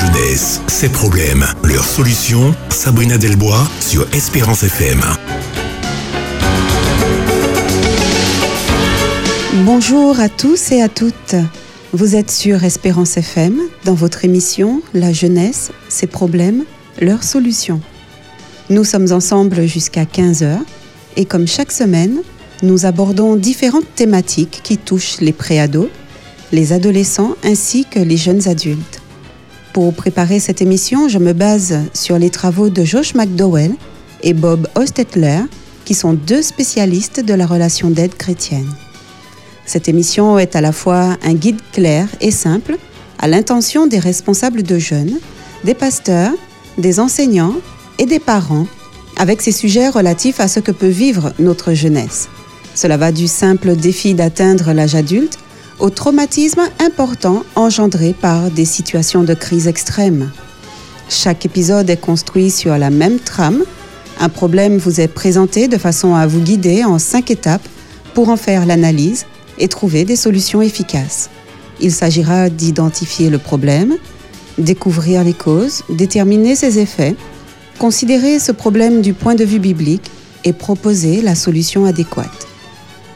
[0.00, 2.54] jeunesse, ses problèmes, leurs solutions.
[2.70, 5.02] Sabrina Delbois sur Espérance FM.
[9.66, 11.34] Bonjour à tous et à toutes.
[11.92, 16.64] Vous êtes sur Espérance FM dans votre émission La jeunesse, ses problèmes,
[16.98, 17.82] leurs solutions.
[18.70, 20.60] Nous sommes ensemble jusqu'à 15h
[21.16, 22.22] et comme chaque semaine,
[22.62, 25.90] nous abordons différentes thématiques qui touchent les préados,
[26.52, 28.99] les adolescents ainsi que les jeunes adultes.
[29.72, 33.72] Pour préparer cette émission, je me base sur les travaux de Josh McDowell
[34.22, 35.40] et Bob Ostetler,
[35.84, 38.68] qui sont deux spécialistes de la relation d'aide chrétienne.
[39.66, 42.78] Cette émission est à la fois un guide clair et simple
[43.20, 45.18] à l'intention des responsables de jeunes,
[45.62, 46.32] des pasteurs,
[46.76, 47.54] des enseignants
[47.98, 48.66] et des parents
[49.16, 52.28] avec ces sujets relatifs à ce que peut vivre notre jeunesse.
[52.74, 55.38] Cela va du simple défi d'atteindre l'âge adulte
[55.80, 60.30] au traumatisme important engendré par des situations de crise extrême.
[61.08, 63.64] Chaque épisode est construit sur la même trame.
[64.20, 67.66] Un problème vous est présenté de façon à vous guider en cinq étapes
[68.14, 69.24] pour en faire l'analyse
[69.58, 71.30] et trouver des solutions efficaces.
[71.80, 73.96] Il s'agira d'identifier le problème,
[74.58, 77.16] découvrir les causes, déterminer ses effets,
[77.78, 80.10] considérer ce problème du point de vue biblique
[80.44, 82.46] et proposer la solution adéquate.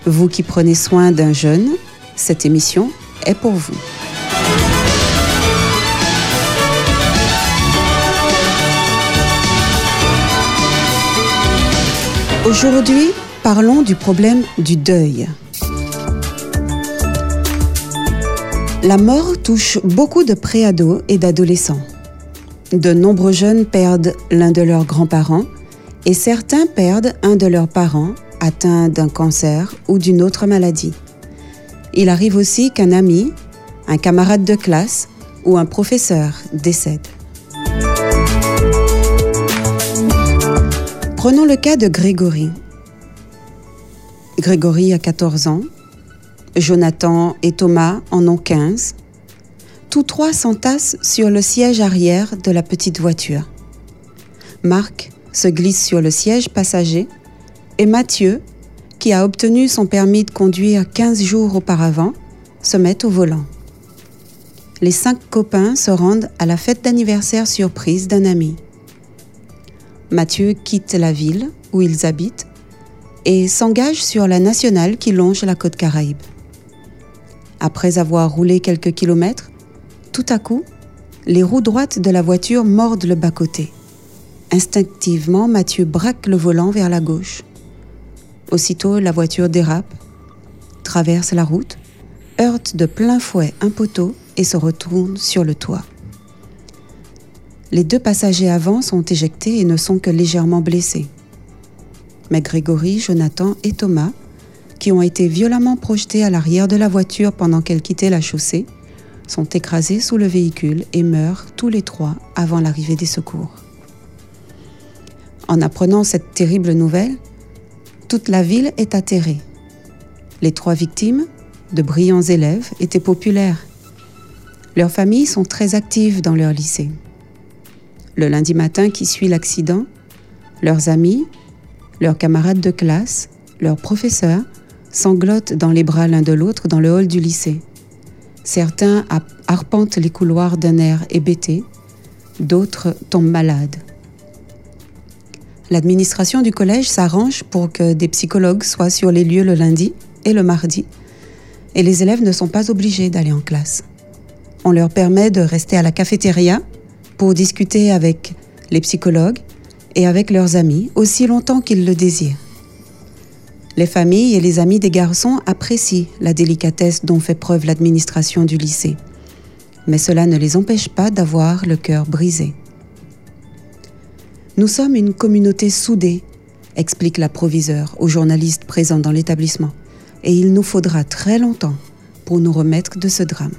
[0.07, 1.69] Vous qui prenez soin d'un jeune,
[2.17, 2.91] cette émission
[3.27, 3.75] est pour vous.
[12.47, 13.11] Aujourd'hui,
[13.43, 15.29] parlons du problème du deuil.
[18.83, 21.81] La mort touche beaucoup de préados et d'adolescents.
[22.73, 25.47] De nombreux jeunes perdent l'un de leurs grands-parents
[26.05, 30.93] et certains perdent un de leurs parents atteint d'un cancer ou d'une autre maladie.
[31.95, 33.33] Il arrive aussi qu'un ami,
[33.87, 35.09] un camarade de classe
[35.45, 37.07] ou un professeur décède.
[41.17, 42.51] Prenons le cas de Grégory.
[44.39, 45.63] Grégory a 14 ans,
[46.57, 48.97] Jonathan et Thomas en ont 15
[49.95, 53.49] tous trois s'entassent sur le siège arrière de la petite voiture.
[54.65, 57.07] Marc se glisse sur le siège passager
[57.79, 58.43] et Mathieu,
[59.05, 62.15] qui a obtenu son permis de conduire 15 jours auparavant,
[62.63, 63.45] se met au volant.
[64.81, 68.57] Les cinq copains se rendent à la fête d'anniversaire surprise d'un ami.
[70.11, 72.47] Mathieu quitte la ville où ils habitent
[73.27, 76.23] et s'engage sur la nationale qui longe la côte caraïbe.
[77.61, 79.51] Après avoir roulé quelques kilomètres,
[80.13, 80.65] tout à coup,
[81.27, 83.71] les roues droites de la voiture mordent le bas-côté.
[84.51, 87.43] Instinctivement, Mathieu braque le volant vers la gauche.
[88.51, 89.93] Aussitôt, la voiture dérape,
[90.83, 91.79] traverse la route,
[92.41, 95.85] heurte de plein fouet un poteau et se retourne sur le toit.
[97.73, 101.07] Les deux passagers avant sont éjectés et ne sont que légèrement blessés.
[102.31, 104.13] Mais Grégory, Jonathan et Thomas,
[104.79, 108.67] qui ont été violemment projetés à l'arrière de la voiture pendant qu'elle quittait la chaussée,
[109.27, 113.55] sont écrasés sous le véhicule et meurent tous les trois avant l'arrivée des secours.
[115.49, 117.17] En apprenant cette terrible nouvelle,
[118.15, 119.41] toute la ville est atterrée.
[120.41, 121.27] Les trois victimes,
[121.73, 123.67] de brillants élèves, étaient populaires.
[124.77, 126.91] Leurs familles sont très actives dans leur lycée.
[128.15, 129.85] Le lundi matin qui suit l'accident,
[130.63, 131.27] leurs amis,
[132.01, 134.45] leurs camarades de classe, leurs professeurs
[134.93, 137.63] sanglotent dans les bras l'un de l'autre dans le hall du lycée.
[138.45, 139.07] Certains
[139.49, 141.65] arpentent les couloirs d'un air hébété,
[142.39, 143.75] d'autres tombent malades.
[145.71, 149.95] L'administration du collège s'arrange pour que des psychologues soient sur les lieux le lundi
[150.27, 150.85] et le mardi,
[151.75, 153.83] et les élèves ne sont pas obligés d'aller en classe.
[154.65, 156.61] On leur permet de rester à la cafétéria
[157.17, 158.35] pour discuter avec
[158.71, 159.39] les psychologues
[159.95, 162.37] et avec leurs amis aussi longtemps qu'ils le désirent.
[163.77, 168.57] Les familles et les amis des garçons apprécient la délicatesse dont fait preuve l'administration du
[168.57, 168.97] lycée.
[169.87, 172.55] Mais cela ne les empêche pas d'avoir le cœur brisé.
[174.57, 176.23] Nous sommes une communauté soudée,
[176.77, 179.73] explique la proviseure aux journalistes présents dans l'établissement,
[180.23, 181.75] et il nous faudra très longtemps
[182.25, 183.51] pour nous remettre de ce drame.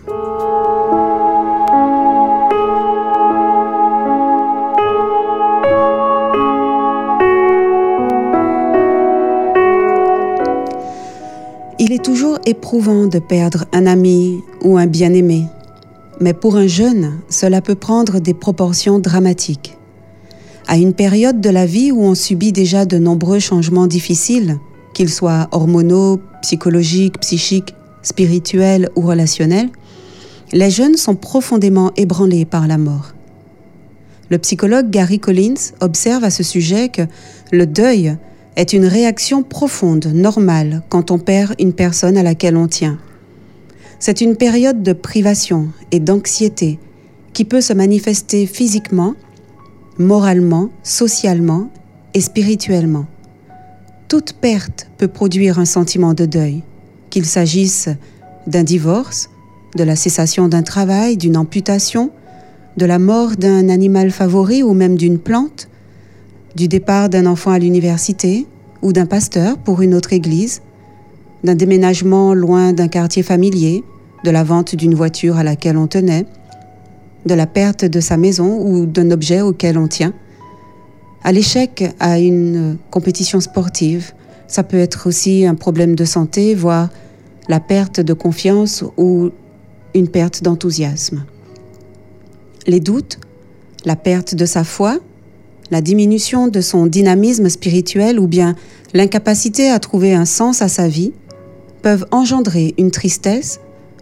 [11.77, 15.43] Il est toujours éprouvant de perdre un ami ou un bien-aimé,
[16.21, 19.74] mais pour un jeune, cela peut prendre des proportions dramatiques.
[20.67, 24.57] À une période de la vie où on subit déjà de nombreux changements difficiles,
[24.95, 29.69] qu'ils soient hormonaux, psychologiques, psychiques, spirituels ou relationnels,
[30.53, 33.13] les jeunes sont profondément ébranlés par la mort.
[34.29, 37.03] Le psychologue Gary Collins observe à ce sujet que
[37.51, 38.17] le deuil
[38.55, 42.97] est une réaction profonde, normale, quand on perd une personne à laquelle on tient.
[43.99, 46.79] C'est une période de privation et d'anxiété
[47.33, 49.13] qui peut se manifester physiquement,
[49.97, 51.69] moralement, socialement
[52.13, 53.05] et spirituellement.
[54.07, 56.63] Toute perte peut produire un sentiment de deuil,
[57.09, 57.89] qu'il s'agisse
[58.47, 59.29] d'un divorce,
[59.75, 62.11] de la cessation d'un travail, d'une amputation,
[62.77, 65.69] de la mort d'un animal favori ou même d'une plante,
[66.55, 68.45] du départ d'un enfant à l'université
[68.81, 70.61] ou d'un pasteur pour une autre église,
[71.43, 73.83] d'un déménagement loin d'un quartier familier,
[74.23, 76.25] de la vente d'une voiture à laquelle on tenait,
[77.25, 80.13] de la perte de sa maison ou d'un objet auquel on tient,
[81.23, 84.13] à l'échec à une compétition sportive.
[84.47, 86.89] Ça peut être aussi un problème de santé, voire
[87.49, 89.31] la perte de confiance ou
[89.93, 91.25] une perte d'enthousiasme
[92.67, 93.19] les doutes,
[93.85, 94.99] la perte de sa foi,
[95.71, 98.55] la diminution de son dynamisme spirituel ou bien
[98.93, 101.13] l'incapacité à trouver un sens à sa vie
[101.81, 103.59] peuvent engendrer une tristesse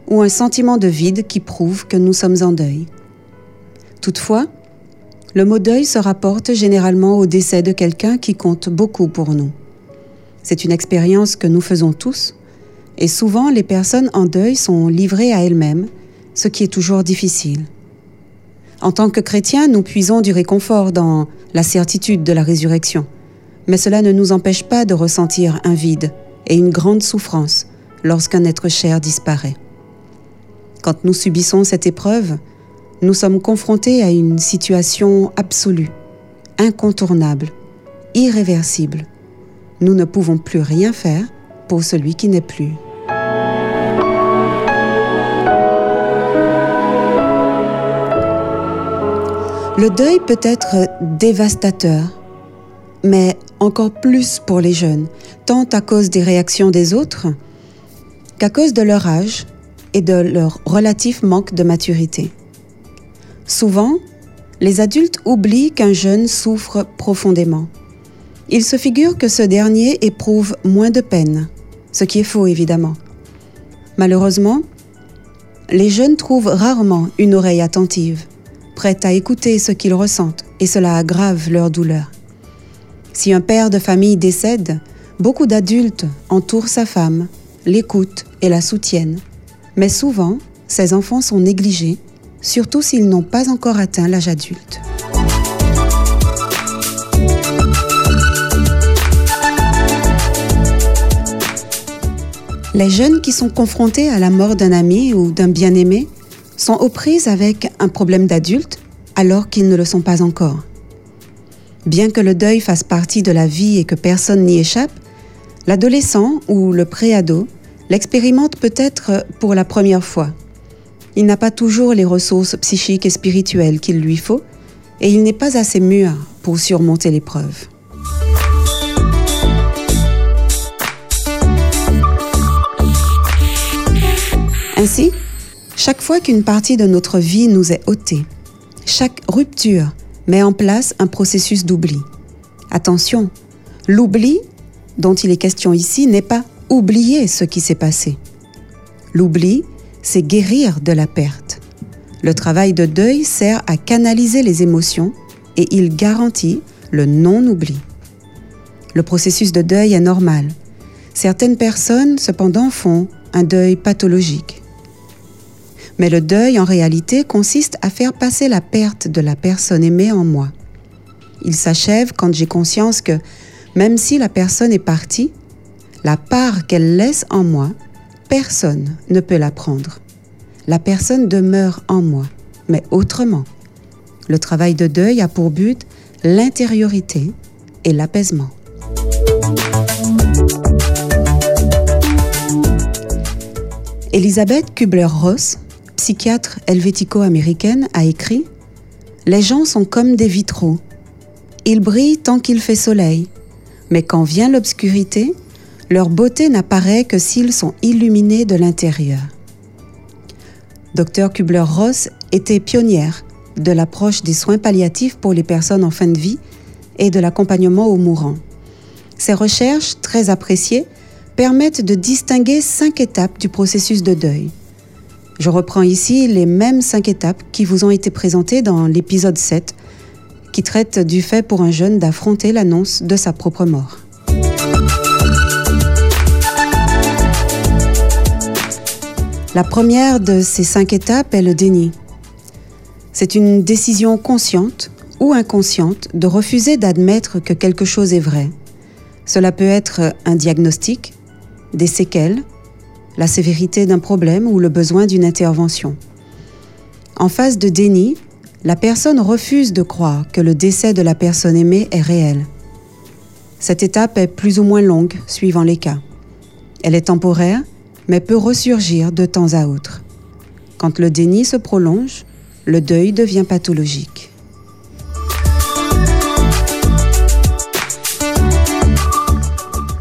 [0.08, 2.86] ou un sentiment de vide qui prouve que nous sommes en deuil.
[4.04, 4.48] Toutefois,
[5.34, 9.50] le mot deuil se rapporte généralement au décès de quelqu'un qui compte beaucoup pour nous.
[10.44, 12.36] C'est une expérience que nous faisons tous,
[12.98, 15.88] et souvent les personnes en deuil sont livrées à elles-mêmes,
[16.34, 17.64] ce qui est toujours difficile.
[18.82, 23.06] En tant que chrétiens, nous puisons du réconfort dans la certitude de la résurrection,
[23.68, 26.12] mais cela ne nous empêche pas de ressentir un vide
[26.48, 27.68] et une grande souffrance
[28.04, 29.56] lorsqu'un être cher disparaît.
[30.82, 32.38] Quand nous subissons cette épreuve,
[33.04, 35.90] nous sommes confrontés à une situation absolue,
[36.58, 37.50] incontournable,
[38.16, 39.06] irréversible.
[39.82, 41.26] Nous ne pouvons plus rien faire
[41.68, 42.72] pour celui qui n'est plus.
[49.78, 52.04] Le deuil peut être dévastateur,
[53.04, 55.08] mais encore plus pour les jeunes,
[55.46, 57.28] tant à cause des réactions des autres
[58.40, 59.46] qu'à cause de leur âge
[59.94, 62.32] et de leur relatif manque de maturité.
[63.46, 63.98] Souvent,
[64.62, 67.68] les adultes oublient qu'un jeune souffre profondément.
[68.50, 71.48] Ils se figurent que ce dernier éprouve moins de peine,
[71.92, 72.94] ce qui est faux évidemment.
[73.98, 74.62] Malheureusement,
[75.70, 78.26] les jeunes trouvent rarement une oreille attentive
[78.76, 82.12] prêtes à écouter ce qu'ils ressentent et cela aggrave leur douleur.
[83.14, 84.82] Si un père de famille décède,
[85.20, 87.28] beaucoup d'adultes entourent sa femme,
[87.66, 89.20] l'écoutent et la soutiennent.
[89.76, 90.38] Mais souvent,
[90.68, 91.98] ces enfants sont négligés,
[92.44, 94.80] surtout s'ils n'ont pas encore atteint l'âge adulte.
[102.76, 106.08] Les jeunes qui sont confrontés à la mort d'un ami ou d'un bien-aimé
[106.58, 108.80] sont aux prises avec un problème d'adulte
[109.16, 110.64] alors qu'ils ne le sont pas encore.
[111.86, 114.92] Bien que le deuil fasse partie de la vie et que personne n'y échappe,
[115.68, 117.48] l'adolescent ou le préado
[117.90, 120.30] l'expérimente peut-être pour la première fois.
[121.16, 124.42] Il n'a pas toujours les ressources psychiques et spirituelles qu'il lui faut
[125.00, 126.12] et il n'est pas assez mûr
[126.42, 127.68] pour surmonter l'épreuve.
[134.76, 135.12] Ainsi,
[135.76, 138.26] chaque fois qu'une partie de notre vie nous est ôtée,
[138.86, 139.94] chaque rupture
[140.28, 142.00] met en place un processus d'oubli.
[142.72, 143.30] Attention,
[143.88, 144.40] l'oubli
[144.98, 148.18] dont il est question ici n'est pas oublier ce qui s'est passé.
[149.14, 149.64] L'oubli,
[150.04, 151.60] c'est guérir de la perte.
[152.22, 155.14] Le travail de deuil sert à canaliser les émotions
[155.58, 157.78] et il garantit le non-oubli.
[158.94, 160.50] Le processus de deuil est normal.
[161.16, 164.62] Certaines personnes, cependant, font un deuil pathologique.
[166.00, 170.12] Mais le deuil, en réalité, consiste à faire passer la perte de la personne aimée
[170.12, 170.52] en moi.
[171.44, 173.20] Il s'achève quand j'ai conscience que,
[173.76, 175.32] même si la personne est partie,
[176.04, 177.72] la part qu'elle laisse en moi,
[178.30, 180.00] personne ne peut la prendre.
[180.68, 182.26] La personne demeure en moi,
[182.68, 183.44] mais autrement.
[184.28, 185.86] Le travail de deuil a pour but
[186.24, 187.32] l'intériorité
[187.84, 188.50] et l'apaisement.
[194.14, 195.58] Elisabeth Kubler-Ross
[196.04, 198.44] psychiatre helvético-américaine, a écrit
[199.26, 200.78] Les gens sont comme des vitraux.
[201.64, 203.30] Ils brillent tant qu'il fait soleil,
[203.90, 205.34] mais quand vient l'obscurité,
[205.94, 209.20] leur beauté n'apparaît que s'ils sont illuminés de l'intérieur.
[210.96, 213.24] Dr Kubler-Ross était pionnière
[213.58, 216.40] de l'approche des soins palliatifs pour les personnes en fin de vie
[216.98, 218.38] et de l'accompagnement aux mourants.
[219.20, 220.86] Ses recherches, très appréciées,
[221.36, 224.50] permettent de distinguer cinq étapes du processus de deuil.
[225.40, 229.76] Je reprends ici les mêmes cinq étapes qui vous ont été présentées dans l'épisode 7
[230.52, 234.00] qui traite du fait pour un jeune d'affronter l'annonce de sa propre mort.
[239.56, 241.92] La première de ces cinq étapes est le déni.
[243.12, 248.50] C'est une décision consciente ou inconsciente de refuser d'admettre que quelque chose est vrai.
[249.28, 251.14] Cela peut être un diagnostic,
[251.72, 252.42] des séquelles,
[253.16, 255.96] la sévérité d'un problème ou le besoin d'une intervention.
[257.18, 258.18] En phase de déni,
[258.64, 262.48] la personne refuse de croire que le décès de la personne aimée est réel.
[263.60, 266.00] Cette étape est plus ou moins longue suivant les cas.
[266.82, 267.62] Elle est temporaire
[268.08, 270.02] mais peut ressurgir de temps à autre.
[270.78, 272.26] Quand le déni se prolonge,
[272.66, 274.30] le deuil devient pathologique.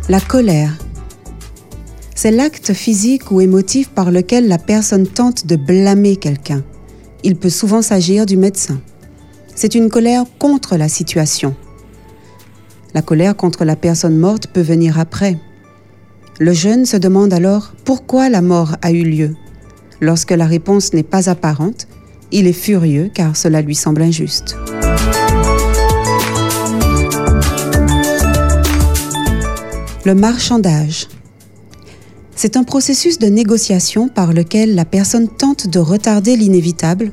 [0.08, 0.76] La colère.
[2.14, 6.62] C'est l'acte physique ou émotif par lequel la personne tente de blâmer quelqu'un.
[7.24, 8.80] Il peut souvent s'agir du médecin.
[9.54, 11.54] C'est une colère contre la situation.
[12.94, 15.38] La colère contre la personne morte peut venir après,
[16.38, 19.36] le jeune se demande alors pourquoi la mort a eu lieu.
[20.00, 21.86] Lorsque la réponse n'est pas apparente,
[22.32, 24.56] il est furieux car cela lui semble injuste.
[30.04, 31.06] Le marchandage.
[32.34, 37.12] C'est un processus de négociation par lequel la personne tente de retarder l'inévitable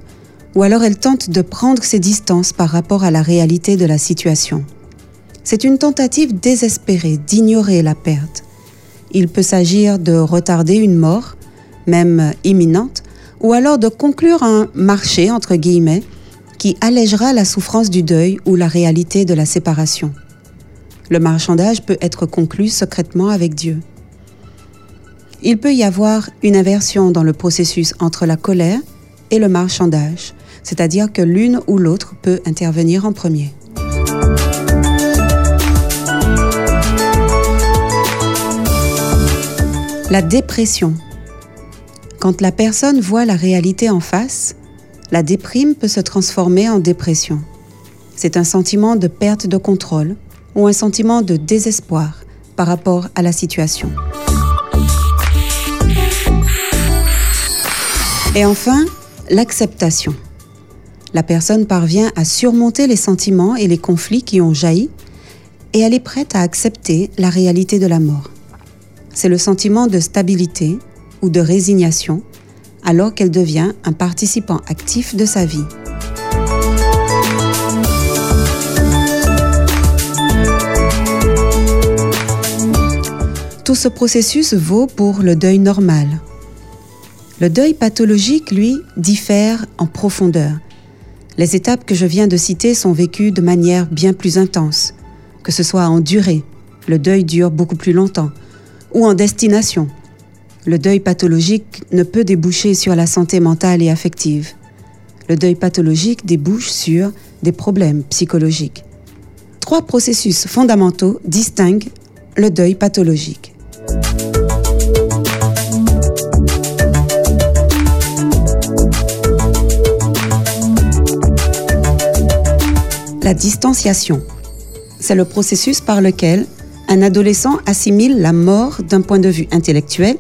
[0.56, 4.00] ou alors elle tente de prendre ses distances par rapport à la réalité de la
[4.00, 4.64] situation.
[5.44, 8.44] C'est une tentative désespérée d'ignorer la perte
[9.12, 11.36] il peut s'agir de retarder une mort,
[11.88, 13.04] même imminente,
[13.42, 16.04] ou alors de conclure un marché, entre guillemets,
[16.58, 20.13] qui allégera la souffrance du deuil ou la réalité de la séparation.
[21.10, 23.80] Le marchandage peut être conclu secrètement avec Dieu.
[25.42, 28.80] Il peut y avoir une inversion dans le processus entre la colère
[29.32, 33.54] et le marchandage, c'est-à-dire que l'une ou l'autre peut intervenir en premier.
[40.12, 40.96] La dépression.
[42.20, 44.56] Quand la personne voit la réalité en face,
[45.12, 47.39] la déprime peut se transformer en dépression.
[48.16, 50.16] C'est un sentiment de perte de contrôle
[50.56, 52.24] ou un sentiment de désespoir
[52.56, 53.92] par rapport à la situation.
[58.34, 58.86] Et enfin,
[59.30, 60.16] l'acceptation.
[61.13, 64.89] La personne parvient à surmonter les sentiments et les conflits qui ont jailli
[65.74, 68.32] et elle est prête à accepter la réalité de la mort
[69.13, 70.80] c'est le sentiment de stabilité
[71.22, 72.22] ou de résignation
[72.84, 75.66] alors qu'elle devient un participant actif de sa vie.
[83.66, 86.08] Tout ce processus vaut pour le deuil normal.
[87.39, 90.54] Le deuil pathologique, lui, diffère en profondeur.
[91.38, 94.94] Les étapes que je viens de citer sont vécues de manière bien plus intense,
[95.44, 96.44] que ce soit en durée.
[96.88, 98.32] Le deuil dure beaucoup plus longtemps
[98.93, 99.88] ou en destination.
[100.65, 104.53] Le deuil pathologique ne peut déboucher sur la santé mentale et affective.
[105.27, 107.12] Le deuil pathologique débouche sur
[107.43, 108.84] des problèmes psychologiques.
[109.60, 111.89] Trois processus fondamentaux distinguent
[112.36, 113.53] le deuil pathologique.
[123.22, 124.24] La distanciation,
[125.00, 126.48] c'est le processus par lequel
[126.89, 130.17] un adolescent assimile la mort d'un point de vue intellectuel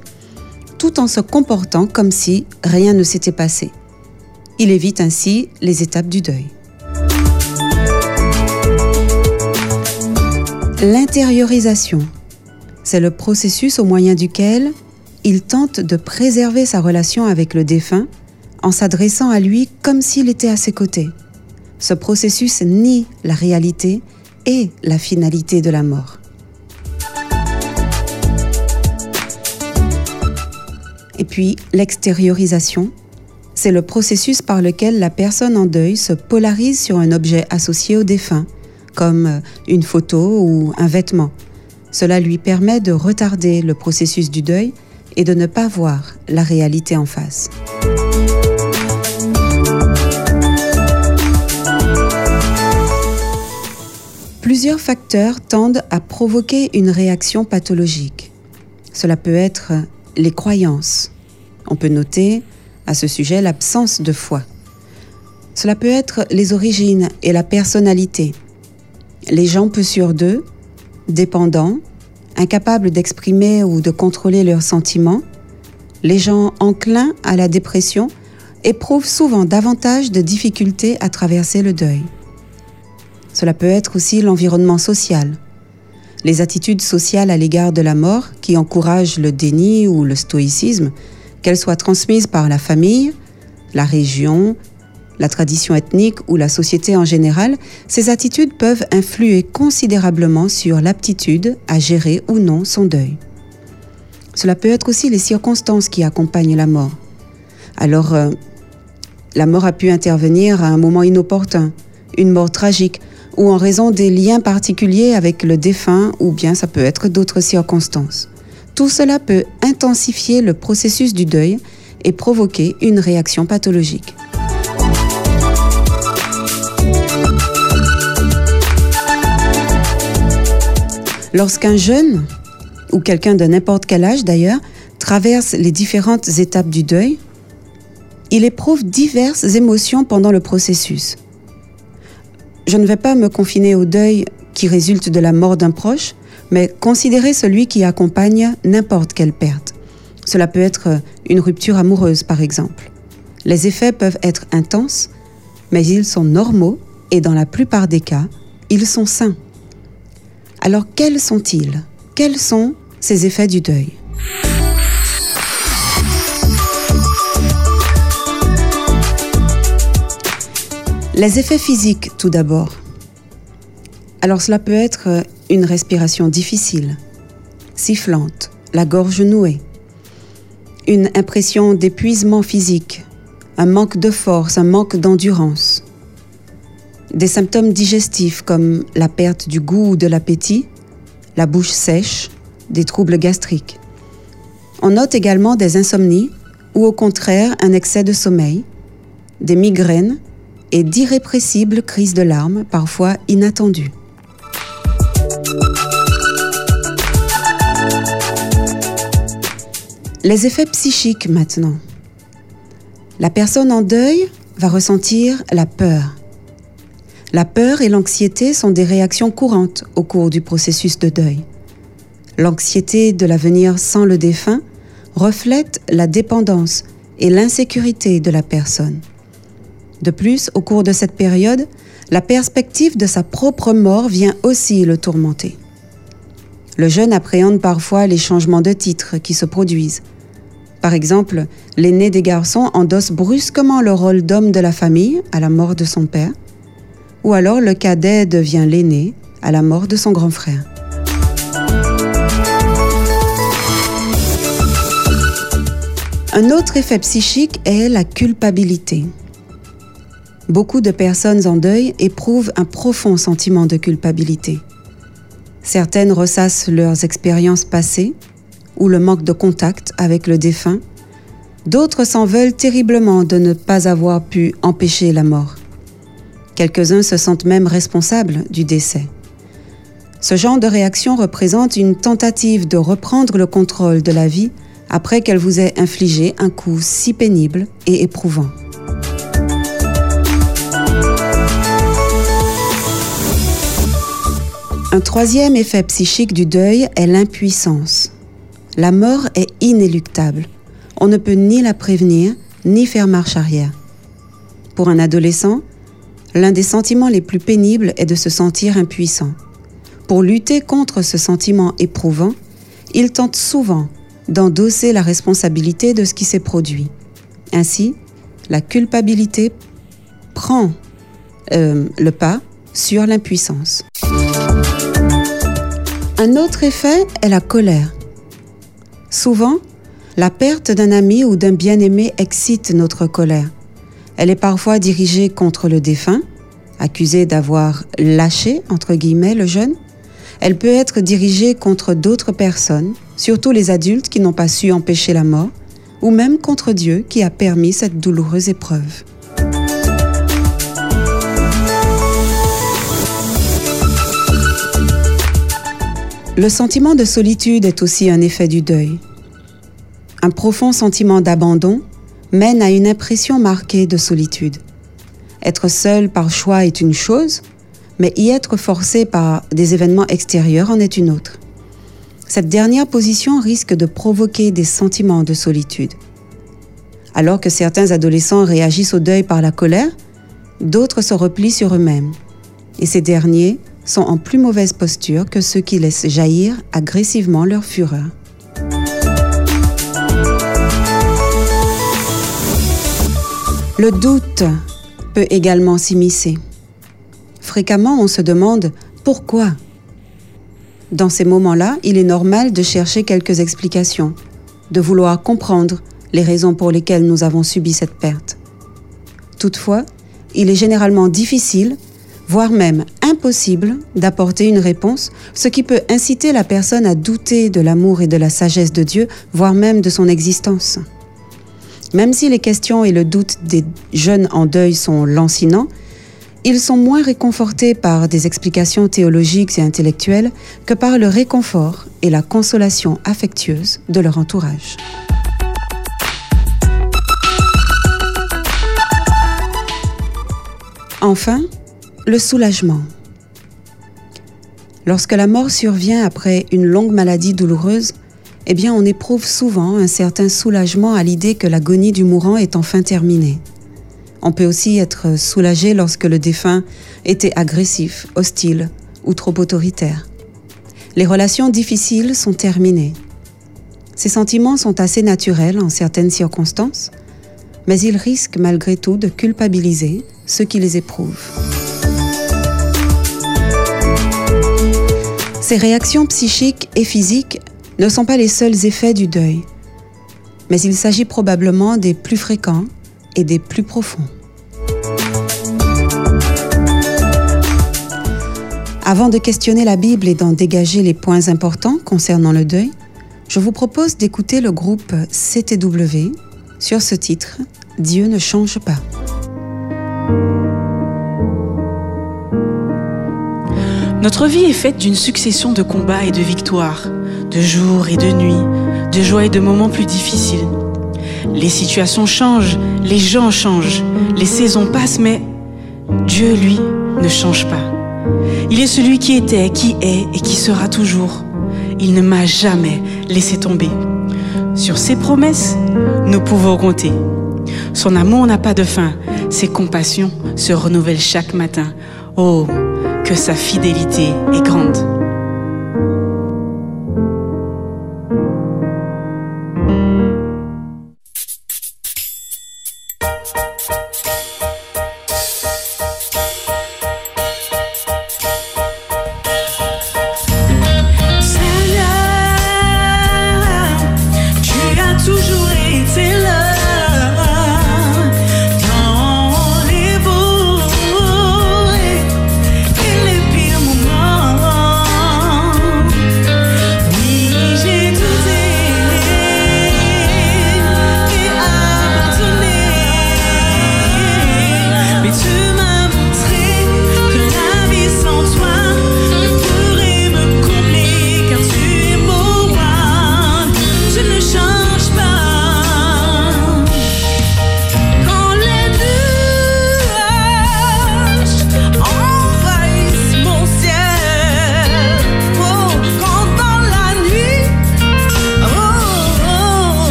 [0.77, 3.71] tout en se comportant comme si rien ne s'était passé.
[4.59, 6.45] Il évite ainsi les étapes du deuil.
[10.81, 11.99] L'intériorisation,
[12.83, 14.71] c'est le processus au moyen duquel
[15.25, 18.07] il tente de préserver sa relation avec le défunt
[18.61, 21.09] en s'adressant à lui comme s'il était à ses côtés.
[21.79, 24.01] Ce processus nie la réalité
[24.45, 26.18] et la finalité de la mort.
[31.19, 32.91] Et puis l'extériorisation,
[33.53, 37.97] c'est le processus par lequel la personne en deuil se polarise sur un objet associé
[37.97, 38.47] au défunt,
[38.95, 41.29] comme une photo ou un vêtement.
[41.91, 44.73] Cela lui permet de retarder le processus du deuil
[45.17, 47.49] et de ne pas voir la réalité en face.
[54.41, 58.31] Plusieurs facteurs tendent à provoquer une réaction pathologique.
[58.93, 59.73] Cela peut être
[60.19, 61.11] les croyances.
[61.67, 62.43] On peut noter
[62.85, 64.43] à ce sujet l'absence de foi.
[65.55, 68.33] Cela peut être les origines et la personnalité.
[69.29, 70.43] Les gens peu sûrs d'eux,
[71.07, 71.79] dépendants,
[72.37, 75.21] incapables d'exprimer ou de contrôler leurs sentiments,
[76.03, 78.07] les gens enclins à la dépression
[78.63, 82.01] éprouvent souvent davantage de difficultés à traverser le deuil.
[83.33, 85.37] Cela peut être aussi l'environnement social.
[86.25, 90.91] Les attitudes sociales à l'égard de la mort qui encouragent le déni ou le stoïcisme,
[91.41, 93.13] qu'elles soient transmises par la famille,
[93.73, 94.57] la région,
[95.19, 97.55] la tradition ethnique ou la société en général,
[97.87, 103.17] ces attitudes peuvent influer considérablement sur l'aptitude à gérer ou non son deuil.
[104.33, 106.91] Cela peut être aussi les circonstances qui accompagnent la mort.
[107.77, 108.29] Alors, euh,
[109.35, 111.71] la mort a pu intervenir à un moment inopportun,
[112.17, 113.01] une mort tragique,
[113.37, 117.41] ou en raison des liens particuliers avec le défunt, ou bien ça peut être d'autres
[117.41, 118.29] circonstances.
[118.75, 121.59] Tout cela peut intensifier le processus du deuil
[122.03, 124.15] et provoquer une réaction pathologique.
[131.33, 132.25] Lorsqu'un jeune
[132.91, 134.59] ou quelqu'un de n'importe quel âge d'ailleurs,
[134.97, 137.19] traverse les différentes étapes du deuil,
[138.31, 141.17] il éprouve diverses émotions pendant le processus.
[142.67, 146.15] Je ne vais pas me confiner au deuil qui résulte de la mort d'un proche,
[146.51, 149.73] mais considérer celui qui accompagne n'importe quelle perte.
[150.25, 152.91] Cela peut être une rupture amoureuse, par exemple.
[153.45, 155.09] Les effets peuvent être intenses,
[155.71, 156.79] mais ils sont normaux
[157.11, 158.25] et dans la plupart des cas,
[158.69, 159.35] ils sont sains.
[160.61, 161.83] Alors quels sont-ils?
[162.15, 163.93] Quels sont ces effets du deuil?
[171.19, 172.77] Les effets physiques tout d'abord.
[174.21, 176.95] Alors cela peut être une respiration difficile,
[177.75, 179.59] sifflante, la gorge nouée,
[180.87, 183.03] une impression d'épuisement physique,
[183.57, 185.83] un manque de force, un manque d'endurance,
[187.13, 190.67] des symptômes digestifs comme la perte du goût ou de l'appétit,
[191.35, 192.29] la bouche sèche,
[192.69, 193.77] des troubles gastriques.
[194.81, 196.31] On note également des insomnies
[196.75, 198.63] ou au contraire un excès de sommeil,
[199.41, 200.17] des migraines
[200.71, 203.91] et d'irrépressibles crises de larmes, parfois inattendues.
[210.23, 211.75] Les effets psychiques maintenant.
[213.19, 216.15] La personne en deuil va ressentir la peur,
[217.31, 221.43] la peur et l'anxiété sont des réactions courantes au cours du processus de deuil.
[222.39, 224.61] L'anxiété de l'avenir sans le défunt
[225.13, 226.85] reflète la dépendance
[227.19, 228.99] et l'insécurité de la personne.
[230.01, 231.67] De plus, au cours de cette période,
[232.11, 235.57] la perspective de sa propre mort vient aussi le tourmenter.
[236.77, 240.01] Le jeune appréhende parfois les changements de titre qui se produisent.
[240.81, 245.49] Par exemple, l'aîné des garçons endosse brusquement le rôle d'homme de la famille à la
[245.49, 246.31] mort de son père,
[247.25, 250.63] ou alors le cadet devient l'aîné à la mort de son grand frère.
[256.31, 259.03] Un autre effet psychique est la culpabilité.
[260.49, 264.57] Beaucoup de personnes en deuil éprouvent un profond sentiment de culpabilité.
[265.61, 268.15] Certaines ressassent leurs expériences passées
[268.75, 270.79] ou le manque de contact avec le défunt.
[271.67, 275.53] D'autres s'en veulent terriblement de ne pas avoir pu empêcher la mort.
[276.55, 279.05] Quelques-uns se sentent même responsables du décès.
[280.19, 284.49] Ce genre de réaction représente une tentative de reprendre le contrôle de la vie
[284.89, 288.49] après qu'elle vous ait infligé un coup si pénible et éprouvant.
[294.91, 298.11] Un troisième effet psychique du deuil est l'impuissance.
[298.75, 300.47] La mort est inéluctable.
[300.99, 302.33] On ne peut ni la prévenir,
[302.65, 303.71] ni faire marche arrière.
[304.73, 305.61] Pour un adolescent,
[306.33, 309.31] l'un des sentiments les plus pénibles est de se sentir impuissant.
[310.07, 312.33] Pour lutter contre ce sentiment éprouvant,
[312.95, 313.89] il tente souvent
[314.27, 316.87] d'endosser la responsabilité de ce qui s'est produit.
[317.53, 317.93] Ainsi,
[318.49, 319.51] la culpabilité
[320.33, 320.71] prend
[321.53, 322.41] euh, le pas
[322.73, 323.83] sur l'impuissance.
[326.21, 327.93] Un autre effet est la colère.
[329.09, 329.55] Souvent,
[330.17, 333.49] la perte d'un ami ou d'un bien-aimé excite notre colère.
[334.17, 336.19] Elle est parfois dirigée contre le défunt,
[336.77, 339.75] accusé d'avoir lâché, entre guillemets, le jeune.
[340.41, 345.13] Elle peut être dirigée contre d'autres personnes, surtout les adultes qui n'ont pas su empêcher
[345.13, 345.51] la mort,
[346.01, 349.05] ou même contre Dieu qui a permis cette douloureuse épreuve.
[356.39, 358.97] Le sentiment de solitude est aussi un effet du deuil.
[360.21, 361.81] Un profond sentiment d'abandon
[362.31, 364.55] mène à une impression marquée de solitude.
[365.43, 367.41] Être seul par choix est une chose,
[367.99, 371.39] mais y être forcé par des événements extérieurs en est une autre.
[372.25, 375.91] Cette dernière position risque de provoquer des sentiments de solitude.
[377.15, 379.91] Alors que certains adolescents réagissent au deuil par la colère,
[380.61, 382.13] d'autres se replient sur eux-mêmes.
[382.79, 387.65] Et ces derniers sont en plus mauvaise posture que ceux qui laissent jaillir agressivement leur
[387.65, 388.05] fureur.
[393.79, 394.43] Le doute
[395.15, 396.37] peut également s'immiscer.
[397.41, 398.71] Fréquemment, on se demande
[399.03, 399.53] pourquoi.
[400.91, 404.13] Dans ces moments-là, il est normal de chercher quelques explications,
[404.69, 405.81] de vouloir comprendre
[406.13, 408.37] les raisons pour lesquelles nous avons subi cette perte.
[409.39, 409.83] Toutefois,
[410.35, 411.77] il est généralement difficile,
[412.29, 417.59] voire même impossible, d'apporter une réponse, ce qui peut inciter la personne à douter de
[417.59, 420.77] l'amour et de la sagesse de Dieu, voire même de son existence.
[421.95, 425.67] Même si les questions et le doute des jeunes en deuil sont lancinants,
[426.43, 430.31] ils sont moins réconfortés par des explications théologiques et intellectuelles
[430.67, 434.77] que par le réconfort et la consolation affectueuse de leur entourage.
[441.01, 441.41] Enfin,
[442.05, 442.81] le soulagement.
[444.85, 447.93] Lorsque la mort survient après une longue maladie douloureuse,
[448.47, 452.55] eh bien on éprouve souvent un certain soulagement à l'idée que l'agonie du mourant est
[452.55, 453.39] enfin terminée.
[454.21, 456.63] On peut aussi être soulagé lorsque le défunt
[457.05, 458.69] était agressif, hostile
[459.05, 460.09] ou trop autoritaire.
[460.95, 462.93] Les relations difficiles sont terminées.
[463.95, 466.91] Ces sentiments sont assez naturels en certaines circonstances,
[467.67, 471.78] mais ils risquent malgré tout de culpabiliser ceux qui les éprouvent.
[475.49, 477.39] Ces réactions psychiques et physiques
[477.79, 479.41] ne sont pas les seuls effets du deuil,
[480.51, 482.65] mais il s'agit probablement des plus fréquents
[483.15, 484.05] et des plus profonds.
[488.85, 492.69] Avant de questionner la Bible et d'en dégager les points importants concernant le deuil,
[493.27, 496.11] je vous propose d'écouter le groupe CTW
[496.59, 497.39] sur ce titre
[497.79, 498.77] Dieu ne change pas.
[504.01, 506.83] Notre vie est faite d'une succession de combats et de victoires,
[507.29, 510.47] de jours et de nuits, de joies et de moments plus difficiles.
[511.33, 513.83] Les situations changent, les gens changent,
[514.15, 515.21] les saisons passent, mais
[516.07, 516.59] Dieu, lui,
[517.01, 517.61] ne change pas.
[518.49, 521.25] Il est celui qui était, qui est et qui sera toujours.
[521.77, 523.69] Il ne m'a jamais laissé tomber.
[524.55, 525.57] Sur ses promesses,
[526.05, 526.91] nous pouvons compter.
[527.73, 528.93] Son amour n'a pas de fin.
[529.29, 531.73] Ses compassions se renouvellent chaque matin.
[532.15, 532.47] Oh,
[533.09, 534.88] que sa fidélité est grande.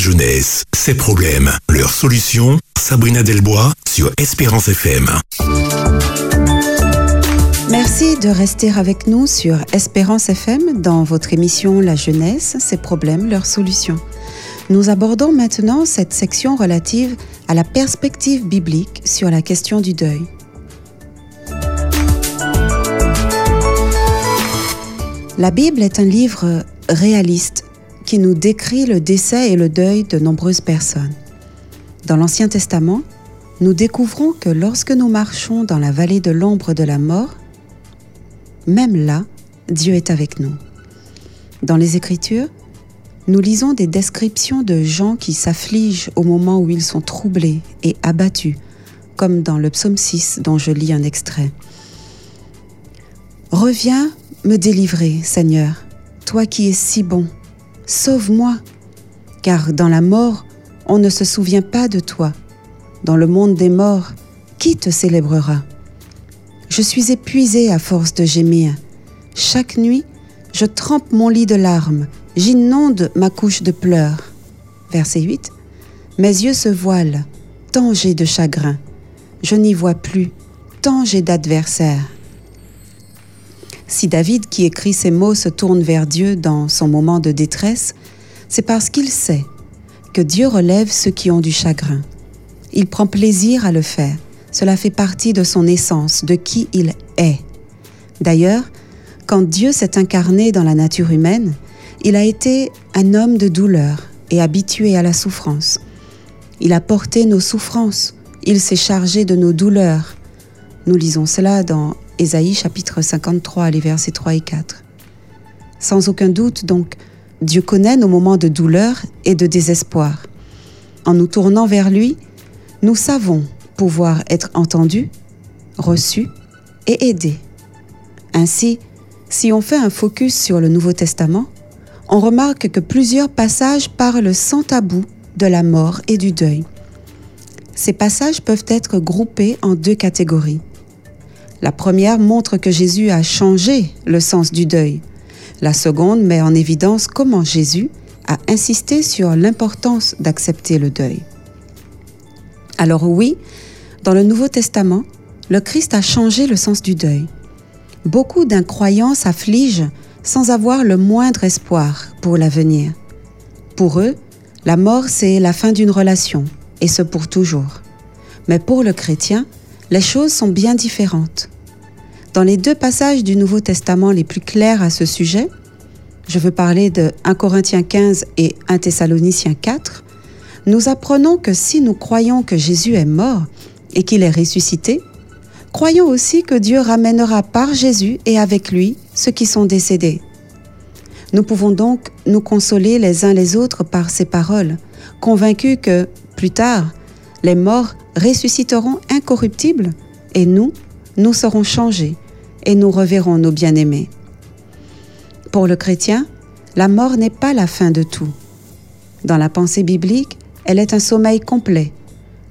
[0.00, 2.58] Jeunesse, ses problèmes, leurs solutions.
[2.78, 5.10] Sabrina Delbois sur Espérance FM.
[7.70, 13.28] Merci de rester avec nous sur Espérance FM dans votre émission La jeunesse, ses problèmes,
[13.28, 13.98] leurs solutions.
[14.70, 17.14] Nous abordons maintenant cette section relative
[17.46, 20.22] à la perspective biblique sur la question du deuil.
[25.36, 27.64] La Bible est un livre réaliste
[28.10, 31.12] qui nous décrit le décès et le deuil de nombreuses personnes.
[32.06, 33.02] Dans l'Ancien Testament,
[33.60, 37.36] nous découvrons que lorsque nous marchons dans la vallée de l'ombre de la mort,
[38.66, 39.24] même là,
[39.68, 40.50] Dieu est avec nous.
[41.62, 42.48] Dans les Écritures,
[43.28, 47.94] nous lisons des descriptions de gens qui s'affligent au moment où ils sont troublés et
[48.02, 48.56] abattus,
[49.14, 51.52] comme dans le psaume 6 dont je lis un extrait.
[53.52, 54.10] Reviens
[54.44, 55.84] me délivrer, Seigneur,
[56.26, 57.28] toi qui es si bon.
[57.90, 58.56] Sauve-moi,
[59.42, 60.46] car dans la mort,
[60.86, 62.32] on ne se souvient pas de toi.
[63.02, 64.12] Dans le monde des morts,
[64.60, 65.64] qui te célébrera?
[66.68, 68.76] Je suis épuisé à force de gémir.
[69.34, 70.04] Chaque nuit,
[70.52, 74.22] je trempe mon lit de larmes, j'inonde ma couche de pleurs.
[74.92, 75.50] Verset 8.
[76.16, 77.24] Mes yeux se voilent,
[77.72, 78.78] tant j'ai de chagrin.
[79.42, 80.30] Je n'y vois plus,
[80.80, 82.06] tant j'ai d'adversaires.
[83.90, 87.96] Si David qui écrit ces mots se tourne vers Dieu dans son moment de détresse,
[88.48, 89.44] c'est parce qu'il sait
[90.14, 92.00] que Dieu relève ceux qui ont du chagrin.
[92.72, 94.16] Il prend plaisir à le faire.
[94.52, 97.40] Cela fait partie de son essence, de qui il est.
[98.20, 98.62] D'ailleurs,
[99.26, 101.52] quand Dieu s'est incarné dans la nature humaine,
[102.04, 105.80] il a été un homme de douleur et habitué à la souffrance.
[106.60, 110.14] Il a porté nos souffrances, il s'est chargé de nos douleurs.
[110.86, 114.84] Nous lisons cela dans Ésaïe chapitre 53, les versets 3 et 4.
[115.78, 116.96] Sans aucun doute, donc,
[117.40, 120.26] Dieu connaît nos moments de douleur et de désespoir.
[121.06, 122.18] En nous tournant vers lui,
[122.82, 123.42] nous savons
[123.78, 125.08] pouvoir être entendus,
[125.78, 126.28] reçus
[126.86, 127.38] et aidés.
[128.34, 128.78] Ainsi,
[129.30, 131.46] si on fait un focus sur le Nouveau Testament,
[132.10, 135.06] on remarque que plusieurs passages parlent sans tabou
[135.38, 136.64] de la mort et du deuil.
[137.74, 140.60] Ces passages peuvent être groupés en deux catégories.
[141.62, 145.00] La première montre que Jésus a changé le sens du deuil.
[145.60, 147.90] La seconde met en évidence comment Jésus
[148.26, 151.20] a insisté sur l'importance d'accepter le deuil.
[152.78, 153.36] Alors oui,
[154.04, 155.02] dans le Nouveau Testament,
[155.50, 157.26] le Christ a changé le sens du deuil.
[158.06, 159.90] Beaucoup d'incroyants s'affligent
[160.22, 162.92] sans avoir le moindre espoir pour l'avenir.
[163.76, 164.14] Pour eux,
[164.64, 166.44] la mort, c'est la fin d'une relation,
[166.80, 167.82] et ce pour toujours.
[168.48, 169.44] Mais pour le chrétien,
[169.90, 171.49] les choses sont bien différentes.
[172.32, 175.48] Dans les deux passages du Nouveau Testament les plus clairs à ce sujet,
[176.28, 180.04] je veux parler de 1 Corinthiens 15 et 1 Thessaloniciens 4,
[180.66, 183.46] nous apprenons que si nous croyons que Jésus est mort
[183.94, 185.00] et qu'il est ressuscité,
[185.72, 190.20] croyons aussi que Dieu ramènera par Jésus et avec lui ceux qui sont décédés.
[191.32, 194.76] Nous pouvons donc nous consoler les uns les autres par ces paroles,
[195.20, 196.92] convaincus que, plus tard,
[197.42, 199.90] les morts ressusciteront incorruptibles
[200.34, 200.72] et nous,
[201.20, 202.16] nous serons changés
[202.64, 204.08] et nous reverrons nos bien-aimés.
[205.52, 206.26] Pour le chrétien,
[206.76, 208.28] la mort n'est pas la fin de tout.
[209.24, 211.92] Dans la pensée biblique, elle est un sommeil complet,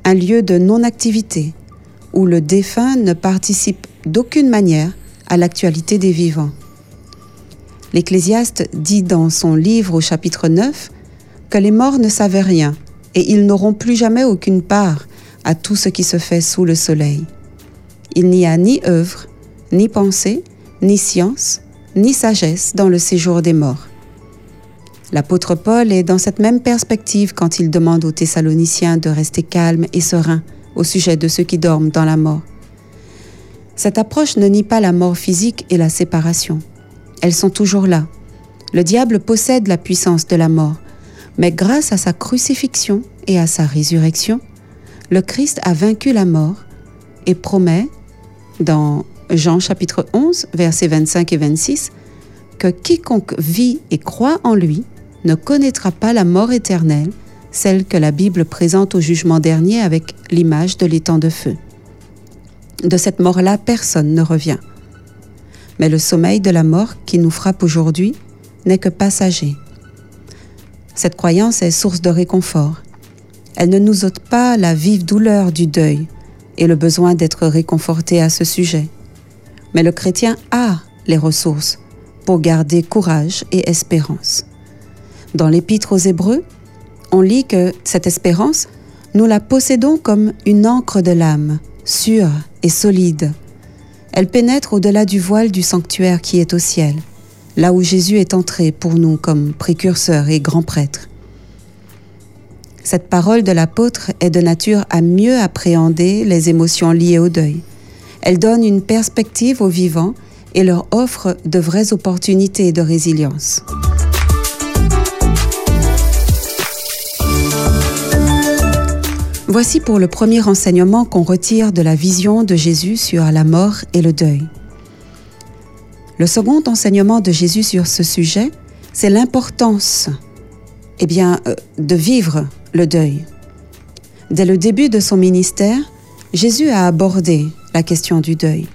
[0.04, 1.54] un lieu de non-activité,
[2.14, 4.92] où le défunt ne participe d'aucune manière
[5.28, 6.52] à l'actualité des vivants.
[7.94, 10.92] L'Ecclésiaste dit dans son livre au chapitre 9
[11.50, 12.76] que les morts ne savaient rien
[13.16, 15.08] et ils n'auront plus jamais aucune part
[15.44, 17.26] à tout ce qui se fait sous le soleil.
[18.16, 19.28] Il n'y a ni œuvre,
[19.72, 20.44] ni pensée,
[20.82, 21.62] ni science,
[21.96, 23.88] ni sagesse dans le séjour des morts.
[25.12, 29.88] L'apôtre Paul est dans cette même perspective quand il demande aux Thessaloniciens de rester calmes
[29.94, 30.44] et sereins
[30.76, 32.42] au sujet de ceux qui dorment dans la mort.
[33.76, 36.60] Cette approche ne nie pas la mort physique et la séparation.
[37.22, 38.08] Elles sont toujours là.
[38.74, 40.76] Le diable possède la puissance de la mort,
[41.38, 44.42] mais grâce à sa crucifixion et à sa résurrection,
[45.10, 46.66] le Christ a vaincu la mort
[47.26, 47.88] et promet,
[48.60, 51.92] dans Jean chapitre 11, versets 25 et 26,
[52.58, 54.84] que quiconque vit et croit en lui
[55.24, 57.12] ne connaîtra pas la mort éternelle,
[57.52, 61.56] celle que la Bible présente au jugement dernier avec l'image de l'étang de feu.
[62.84, 64.60] De cette mort-là, personne ne revient.
[65.80, 68.16] Mais le sommeil de la mort qui nous frappe aujourd'hui
[68.66, 69.56] n'est que passager.
[70.96, 72.82] Cette croyance est source de réconfort.
[73.56, 76.08] Elle ne nous ôte pas la vive douleur du deuil
[76.60, 78.88] et le besoin d'être réconforté à ce sujet.
[79.74, 81.80] Mais le chrétien a les ressources
[82.26, 84.46] pour garder courage et espérance.
[85.34, 86.44] Dans l'Épître aux Hébreux,
[87.12, 88.68] on lit que cette espérance,
[89.16, 92.30] nous la possédons comme une encre de l'âme, sûre
[92.62, 93.32] et solide.
[94.12, 96.96] Elle pénètre au-delà du voile du sanctuaire qui est au ciel,
[97.58, 101.09] là où Jésus est entré pour nous comme précurseur et grand prêtre.
[102.92, 107.62] Cette parole de l'apôtre est de nature à mieux appréhender les émotions liées au deuil.
[108.24, 110.16] Elle donne une perspective aux vivants
[110.56, 113.62] et leur offre de vraies opportunités de résilience.
[119.48, 123.76] Voici pour le premier enseignement qu'on retire de la vision de Jésus sur la mort
[123.94, 124.48] et le deuil.
[126.18, 128.50] Le second enseignement de Jésus sur ce sujet,
[128.94, 130.10] c'est l'importance
[131.00, 133.26] eh bien, euh, de vivre le deuil.
[134.32, 135.80] Dès le début de son ministère,
[136.34, 138.68] Jésus a abordé la question du deuil.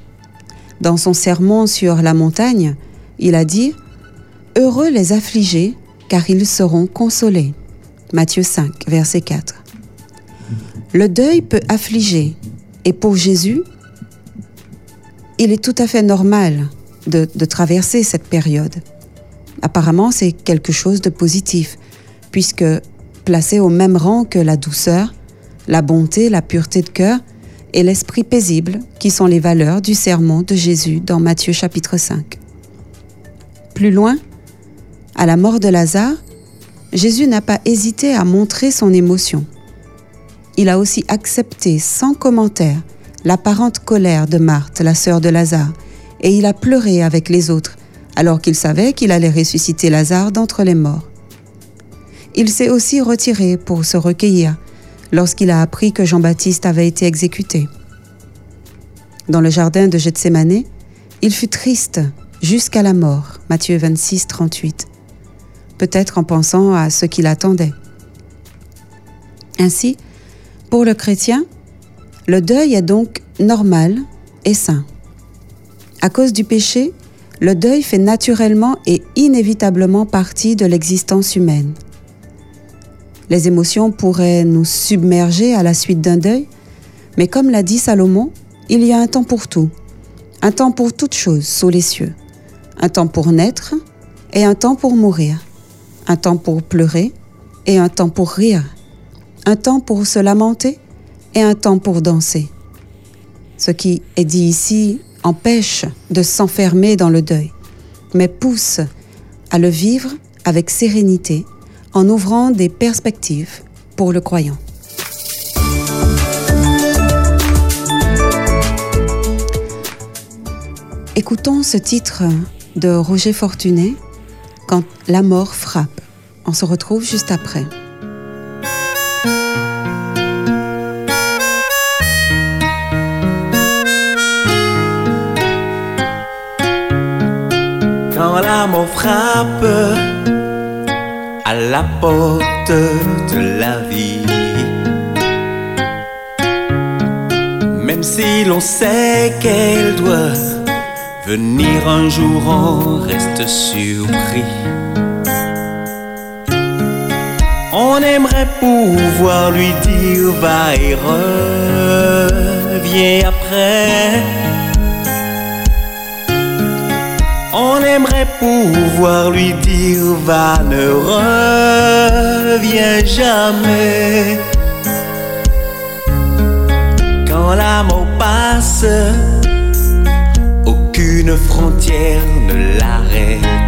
[0.80, 2.76] Dans son sermon sur la montagne,
[3.18, 3.70] il a dit⁇
[4.60, 5.74] Heureux les affligés,
[6.08, 7.54] car ils seront consolés.
[8.12, 9.54] Matthieu 5, verset 4.
[10.92, 12.36] Le deuil peut affliger,
[12.84, 13.62] et pour Jésus,
[15.38, 16.68] il est tout à fait normal
[17.06, 18.74] de, de traverser cette période.
[19.62, 21.78] Apparemment, c'est quelque chose de positif,
[22.34, 22.64] puisque
[23.24, 25.14] placé au même rang que la douceur,
[25.68, 27.20] la bonté, la pureté de cœur
[27.72, 32.40] et l'esprit paisible, qui sont les valeurs du sermon de Jésus dans Matthieu chapitre 5.
[33.76, 34.16] Plus loin,
[35.14, 36.16] à la mort de Lazare,
[36.92, 39.44] Jésus n'a pas hésité à montrer son émotion.
[40.56, 42.82] Il a aussi accepté sans commentaire
[43.24, 45.72] l'apparente colère de Marthe, la sœur de Lazare,
[46.20, 47.76] et il a pleuré avec les autres,
[48.16, 51.08] alors qu'il savait qu'il allait ressusciter Lazare d'entre les morts
[52.34, 54.56] il s'est aussi retiré pour se recueillir
[55.12, 57.68] lorsqu'il a appris que Jean-Baptiste avait été exécuté.
[59.28, 60.64] Dans le jardin de Gethsemane,
[61.22, 62.00] il fut triste
[62.42, 64.88] jusqu'à la mort, Matthieu 26, 38,
[65.78, 67.72] peut-être en pensant à ce qui l'attendait.
[69.58, 69.96] Ainsi,
[70.70, 71.44] pour le chrétien,
[72.26, 73.98] le deuil est donc normal
[74.44, 74.84] et sain.
[76.02, 76.92] À cause du péché,
[77.40, 81.72] le deuil fait naturellement et inévitablement partie de l'existence humaine.
[83.30, 86.46] Les émotions pourraient nous submerger à la suite d'un deuil,
[87.16, 88.30] mais comme l'a dit Salomon,
[88.68, 89.70] il y a un temps pour tout,
[90.42, 92.12] un temps pour toute chose sous les cieux,
[92.80, 93.74] un temps pour naître
[94.32, 95.38] et un temps pour mourir,
[96.06, 97.12] un temps pour pleurer
[97.66, 98.64] et un temps pour rire,
[99.46, 100.78] un temps pour se lamenter
[101.34, 102.48] et un temps pour danser.
[103.56, 107.52] Ce qui est dit ici empêche de s'enfermer dans le deuil,
[108.12, 108.80] mais pousse
[109.50, 110.10] à le vivre
[110.44, 111.46] avec sérénité
[111.94, 113.62] en ouvrant des perspectives
[113.96, 114.56] pour le croyant.
[121.16, 122.24] Écoutons ce titre
[122.76, 123.94] de Roger Fortuné,
[124.66, 126.00] Quand la mort frappe.
[126.46, 127.64] On se retrouve juste après.
[138.14, 140.13] Quand la mort frappe,
[141.54, 144.26] la porte de la vie.
[147.86, 150.38] Même si l'on sait qu'elle doit
[151.26, 154.44] venir un jour, on reste surpris.
[157.72, 162.74] On aimerait pouvoir lui dire va et reviens
[163.26, 164.22] après.
[167.52, 170.88] On aimerait pouvoir lui dire va ne
[172.58, 174.38] reviens jamais.
[177.28, 178.86] Quand l'amour passe,
[180.64, 183.64] aucune frontière ne l'arrête.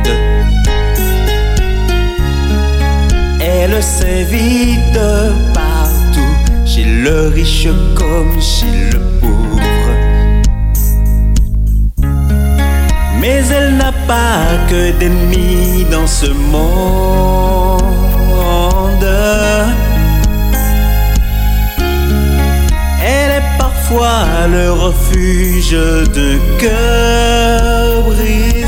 [3.68, 5.00] le sais vite
[5.52, 6.34] partout,
[6.64, 8.95] chez le riche comme chez le
[13.28, 17.82] Mais elle n'a pas que d'ennemis dans ce monde.
[23.04, 28.65] Elle est parfois le refuge de cœur brisé.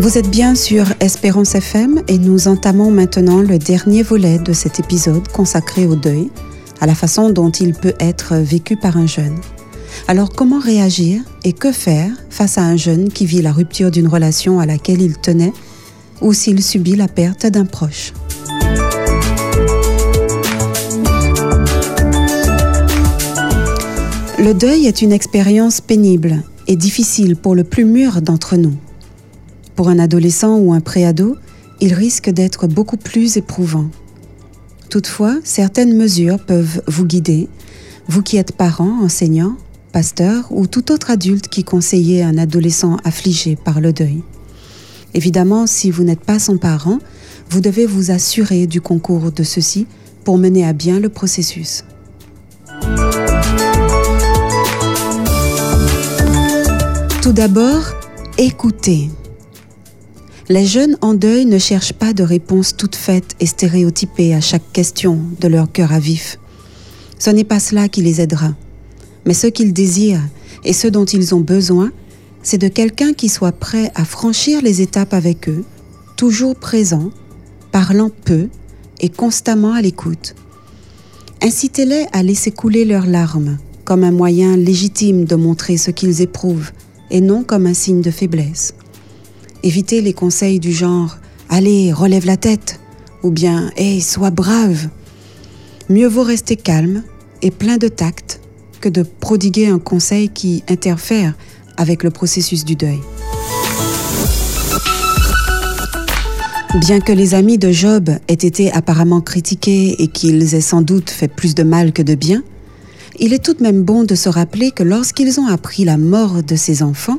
[0.00, 4.80] Vous êtes bien sur Espérance FM et nous entamons maintenant le dernier volet de cet
[4.80, 6.30] épisode consacré au deuil,
[6.80, 9.38] à la façon dont il peut être vécu par un jeune.
[10.08, 14.08] Alors comment réagir et que faire face à un jeune qui vit la rupture d'une
[14.08, 15.52] relation à laquelle il tenait
[16.20, 18.12] ou s'il subit la perte d'un proche?
[24.48, 28.72] Le deuil est une expérience pénible et difficile pour le plus mûr d'entre nous.
[29.76, 31.36] Pour un adolescent ou un préado,
[31.82, 33.90] il risque d'être beaucoup plus éprouvant.
[34.88, 37.46] Toutefois, certaines mesures peuvent vous guider,
[38.08, 39.54] vous qui êtes parent, enseignant,
[39.92, 44.22] pasteur ou tout autre adulte qui conseillait un adolescent affligé par le deuil.
[45.12, 47.00] Évidemment, si vous n'êtes pas son parent,
[47.50, 49.86] vous devez vous assurer du concours de ceci
[50.24, 51.84] pour mener à bien le processus.
[57.28, 57.84] Tout d'abord,
[58.38, 59.10] écoutez.
[60.48, 64.72] Les jeunes en deuil ne cherchent pas de réponses toutes faites et stéréotypées à chaque
[64.72, 66.38] question de leur cœur à vif.
[67.18, 68.54] Ce n'est pas cela qui les aidera,
[69.26, 70.26] mais ce qu'ils désirent
[70.64, 71.92] et ce dont ils ont besoin,
[72.42, 75.66] c'est de quelqu'un qui soit prêt à franchir les étapes avec eux,
[76.16, 77.10] toujours présent,
[77.72, 78.48] parlant peu
[79.00, 80.34] et constamment à l'écoute.
[81.42, 86.72] Incitez-les à laisser couler leurs larmes comme un moyen légitime de montrer ce qu'ils éprouvent
[87.10, 88.74] et non comme un signe de faiblesse.
[89.62, 92.80] Évitez les conseils du genre Allez, relève la tête
[93.22, 94.88] ou bien Hé, sois brave.
[95.88, 97.02] Mieux vaut rester calme
[97.42, 98.40] et plein de tact
[98.80, 101.34] que de prodiguer un conseil qui interfère
[101.76, 103.00] avec le processus du deuil.
[106.74, 111.08] Bien que les amis de Job aient été apparemment critiqués et qu'ils aient sans doute
[111.08, 112.42] fait plus de mal que de bien,
[113.20, 116.42] il est tout de même bon de se rappeler que lorsqu'ils ont appris la mort
[116.42, 117.18] de ses enfants,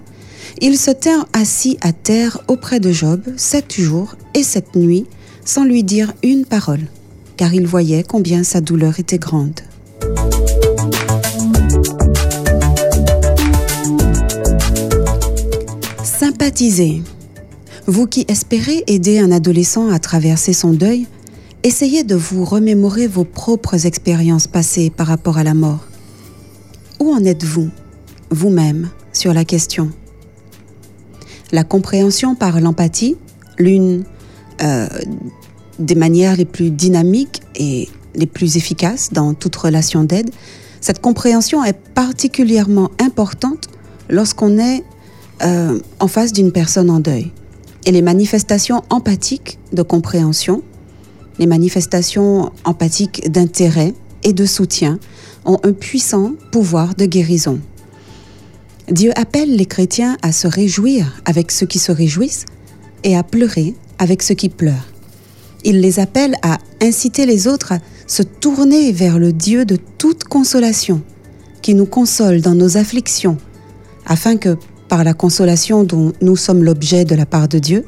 [0.62, 5.06] ils se tinrent assis à terre auprès de Job sept jours et sept nuits
[5.45, 6.88] sans lui dire une parole,
[7.38, 9.60] car ils voyaient combien sa douleur était grande.
[16.04, 17.02] Sympathisez.
[17.88, 21.08] Vous qui espérez aider un adolescent à traverser son deuil,
[21.64, 25.89] essayez de vous remémorer vos propres expériences passées par rapport à la mort.
[27.00, 27.70] Où en êtes-vous,
[28.30, 29.91] vous-même, sur la question?
[31.52, 33.16] La compréhension par l'empathie,
[33.58, 34.04] l'une
[34.62, 34.88] euh,
[35.80, 40.30] des manières les plus dynamiques et les plus efficaces dans toute relation d'aide,
[40.82, 43.68] cette compréhension est particulièrement importante
[44.10, 44.84] lorsqu'on est
[45.41, 47.32] euh, en face d'une personne en deuil.
[47.86, 50.64] Et les manifestations empathiques de compréhension,
[51.39, 53.93] les manifestations empathiques d'intérêt
[54.24, 55.00] et de soutien
[55.46, 57.60] ont un puissant pouvoir de guérison.
[58.92, 62.46] Dieu appelle les chrétiens à se réjouir avec ceux qui se réjouissent
[63.04, 64.88] et à pleurer avec ceux qui pleurent.
[65.64, 70.24] Il les appelle à inciter les autres à se tourner vers le Dieu de toute
[70.24, 71.02] consolation,
[71.62, 73.38] qui nous console dans nos afflictions,
[74.06, 77.86] afin que, par la consolation dont nous sommes l'objet de la part de Dieu,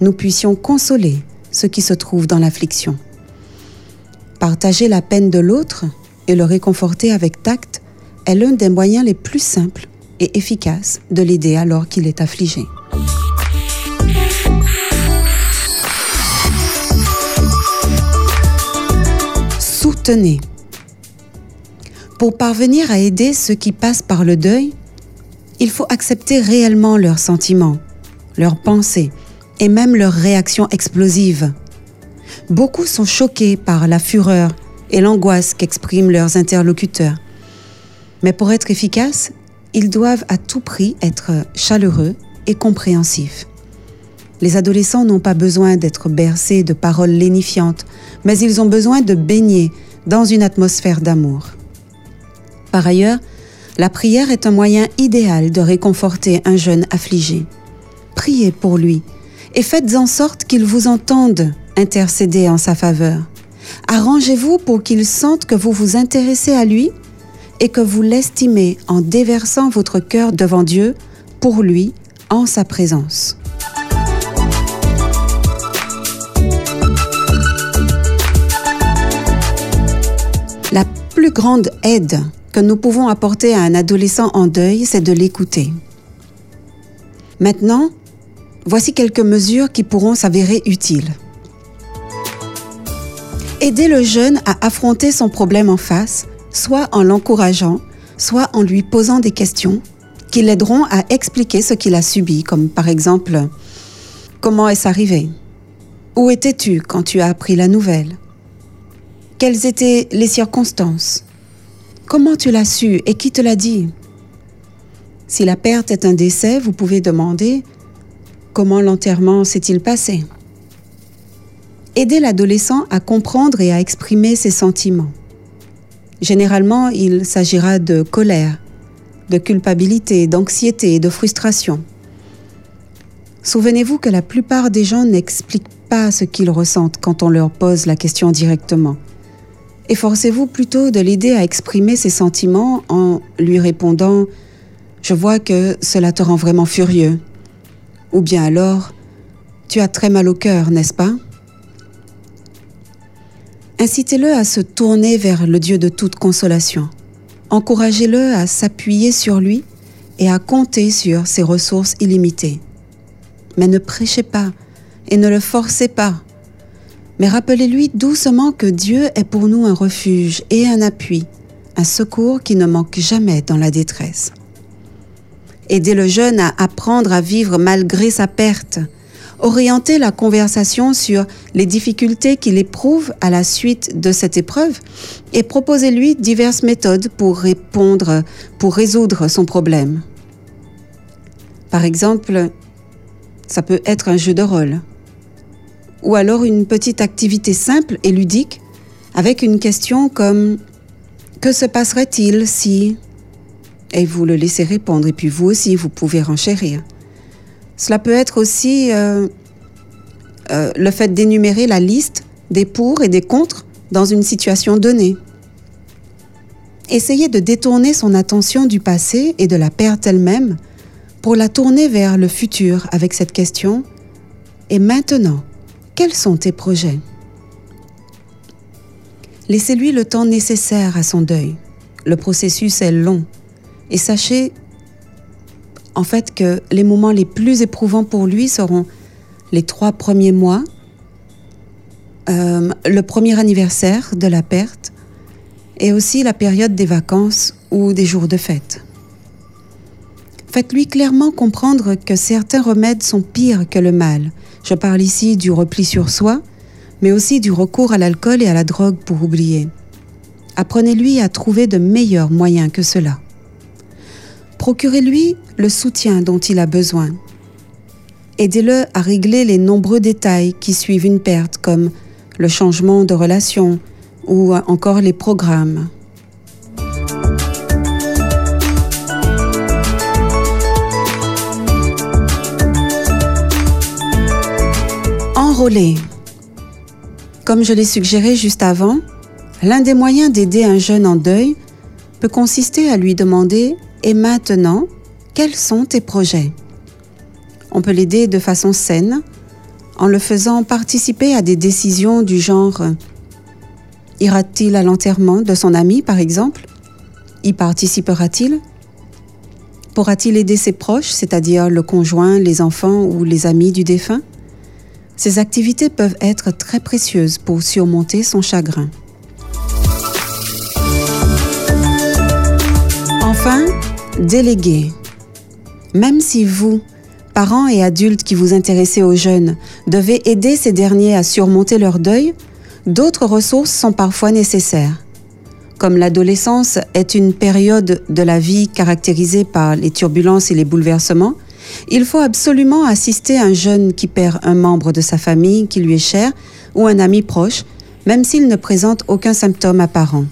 [0.00, 2.96] nous puissions consoler ceux qui se trouvent dans l'affliction.
[4.40, 5.86] Partager la peine de l'autre
[6.28, 7.82] et le réconforter avec tact
[8.26, 9.86] est l'un des moyens les plus simples
[10.20, 12.64] et efficaces de l'aider alors qu'il est affligé.
[19.58, 20.40] Soutenez.
[22.18, 24.72] Pour parvenir à aider ceux qui passent par le deuil,
[25.58, 27.78] il faut accepter réellement leurs sentiments,
[28.36, 29.10] leurs pensées
[29.58, 31.52] et même leurs réactions explosives.
[32.48, 34.52] Beaucoup sont choqués par la fureur
[34.92, 37.16] et l'angoisse qu'expriment leurs interlocuteurs.
[38.22, 39.32] Mais pour être efficaces,
[39.74, 42.14] ils doivent à tout prix être chaleureux
[42.46, 43.46] et compréhensifs.
[44.40, 47.86] Les adolescents n'ont pas besoin d'être bercés de paroles lénifiantes,
[48.24, 49.72] mais ils ont besoin de baigner
[50.06, 51.46] dans une atmosphère d'amour.
[52.72, 53.18] Par ailleurs,
[53.78, 57.46] la prière est un moyen idéal de réconforter un jeune affligé.
[58.14, 59.02] Priez pour lui
[59.54, 63.22] et faites en sorte qu'il vous entende intercéder en sa faveur.
[63.88, 66.90] Arrangez-vous pour qu'il sente que vous vous intéressez à lui
[67.60, 70.94] et que vous l'estimez en déversant votre cœur devant Dieu
[71.40, 71.92] pour lui
[72.30, 73.36] en sa présence.
[80.72, 80.84] La
[81.14, 82.20] plus grande aide
[82.52, 85.72] que nous pouvons apporter à un adolescent en deuil, c'est de l'écouter.
[87.40, 87.90] Maintenant,
[88.64, 91.10] voici quelques mesures qui pourront s'avérer utiles.
[93.62, 97.80] Aider le jeune à affronter son problème en face, soit en l'encourageant,
[98.18, 99.80] soit en lui posant des questions
[100.32, 103.48] qui l'aideront à expliquer ce qu'il a subi, comme par exemple
[104.40, 105.28] Comment est-ce arrivé?
[106.16, 108.16] Où étais-tu quand tu as appris la nouvelle?
[109.38, 111.24] Quelles étaient les circonstances?
[112.06, 113.90] Comment tu l'as su et qui te l'a dit?
[115.28, 117.62] Si la perte est un décès, vous pouvez demander
[118.54, 120.24] Comment l'enterrement s'est-il passé?
[121.94, 125.10] Aider l'adolescent à comprendre et à exprimer ses sentiments.
[126.22, 128.58] Généralement, il s'agira de colère,
[129.28, 131.80] de culpabilité, d'anxiété et de frustration.
[133.42, 137.84] Souvenez-vous que la plupart des gens n'expliquent pas ce qu'ils ressentent quand on leur pose
[137.84, 138.96] la question directement.
[139.90, 144.22] Efforcez-vous plutôt de l'aider à exprimer ses sentiments en lui répondant⁇
[145.02, 147.10] Je vois que cela te rend vraiment furieux⁇
[148.12, 148.78] ou bien alors⁇
[149.68, 151.10] Tu as très mal au cœur, n'est-ce pas?⁇
[153.80, 156.88] Incitez-le à se tourner vers le Dieu de toute consolation.
[157.50, 159.64] Encouragez-le à s'appuyer sur lui
[160.18, 162.60] et à compter sur ses ressources illimitées.
[163.56, 164.52] Mais ne prêchez pas
[165.08, 166.22] et ne le forcez pas.
[167.18, 171.24] Mais rappelez-lui doucement que Dieu est pour nous un refuge et un appui,
[171.76, 174.32] un secours qui ne manque jamais dans la détresse.
[175.68, 178.78] aider le jeune à apprendre à vivre malgré sa perte,
[179.42, 184.78] orienter la conversation sur les difficultés qu'il éprouve à la suite de cette épreuve
[185.32, 188.22] et proposer lui diverses méthodes pour répondre,
[188.58, 190.02] pour résoudre son problème.
[191.70, 192.50] Par exemple,
[193.46, 194.80] ça peut être un jeu de rôle
[196.02, 198.60] ou alors une petite activité simple et ludique
[199.14, 200.58] avec une question comme
[201.40, 202.96] Que se passerait-il si?
[203.92, 206.82] Et vous le laissez répondre et puis vous aussi, vous pouvez renchérir.
[207.82, 209.26] Cela peut être aussi euh,
[210.52, 212.22] euh, le fait d'énumérer la liste
[212.52, 215.16] des pour et des contre dans une situation donnée.
[216.90, 220.58] Essayez de détourner son attention du passé et de la perte elle-même
[221.22, 223.82] pour la tourner vers le futur avec cette question.
[224.70, 225.42] Et maintenant,
[225.96, 227.00] quels sont tes projets?
[229.48, 231.56] Laissez-lui le temps nécessaire à son deuil.
[232.06, 233.24] Le processus est long.
[233.90, 234.52] Et sachez
[235.94, 238.86] en fait que les moments les plus éprouvants pour lui seront
[239.52, 240.64] les trois premiers mois,
[242.28, 244.92] euh, le premier anniversaire de la perte
[245.78, 248.84] et aussi la période des vacances ou des jours de fête.
[250.50, 254.32] Faites-lui clairement comprendre que certains remèdes sont pires que le mal.
[254.62, 256.42] Je parle ici du repli sur soi,
[257.00, 259.68] mais aussi du recours à l'alcool et à la drogue pour oublier.
[260.56, 263.18] Apprenez-lui à trouver de meilleurs moyens que cela.
[264.62, 267.08] Procurez-lui le soutien dont il a besoin.
[268.38, 271.90] Aidez-le à régler les nombreux détails qui suivent une perte, comme
[272.38, 273.80] le changement de relation
[274.24, 275.88] ou encore les programmes.
[285.34, 285.96] Enrôler.
[287.44, 288.98] Comme je l'ai suggéré juste avant,
[289.64, 291.56] l'un des moyens d'aider un jeune en deuil
[292.22, 294.86] peut consister à lui demander Et maintenant,
[295.34, 296.52] quels sont tes projets?
[297.72, 299.22] On peut l'aider de façon saine
[299.96, 302.80] en le faisant participer à des décisions du genre
[304.20, 306.66] Ira-t-il à l'enterrement de son ami, par exemple?
[307.42, 308.60] Y participera-t-il?
[309.96, 314.22] Pourra-t-il aider ses proches, c'est-à-dire le conjoint, les enfants ou les amis du défunt?
[315.16, 318.88] Ces activités peuvent être très précieuses pour surmonter son chagrin.
[324.22, 324.90] Déléguer.
[325.94, 326.80] Même si vous,
[327.34, 329.56] parents et adultes qui vous intéressez aux jeunes,
[329.86, 332.34] devez aider ces derniers à surmonter leur deuil,
[332.86, 335.04] d'autres ressources sont parfois nécessaires.
[335.78, 341.34] Comme l'adolescence est une période de la vie caractérisée par les turbulences et les bouleversements,
[341.88, 345.94] il faut absolument assister un jeune qui perd un membre de sa famille qui lui
[345.94, 346.30] est cher
[346.74, 347.64] ou un ami proche,
[348.06, 350.24] même s'il ne présente aucun symptôme apparent.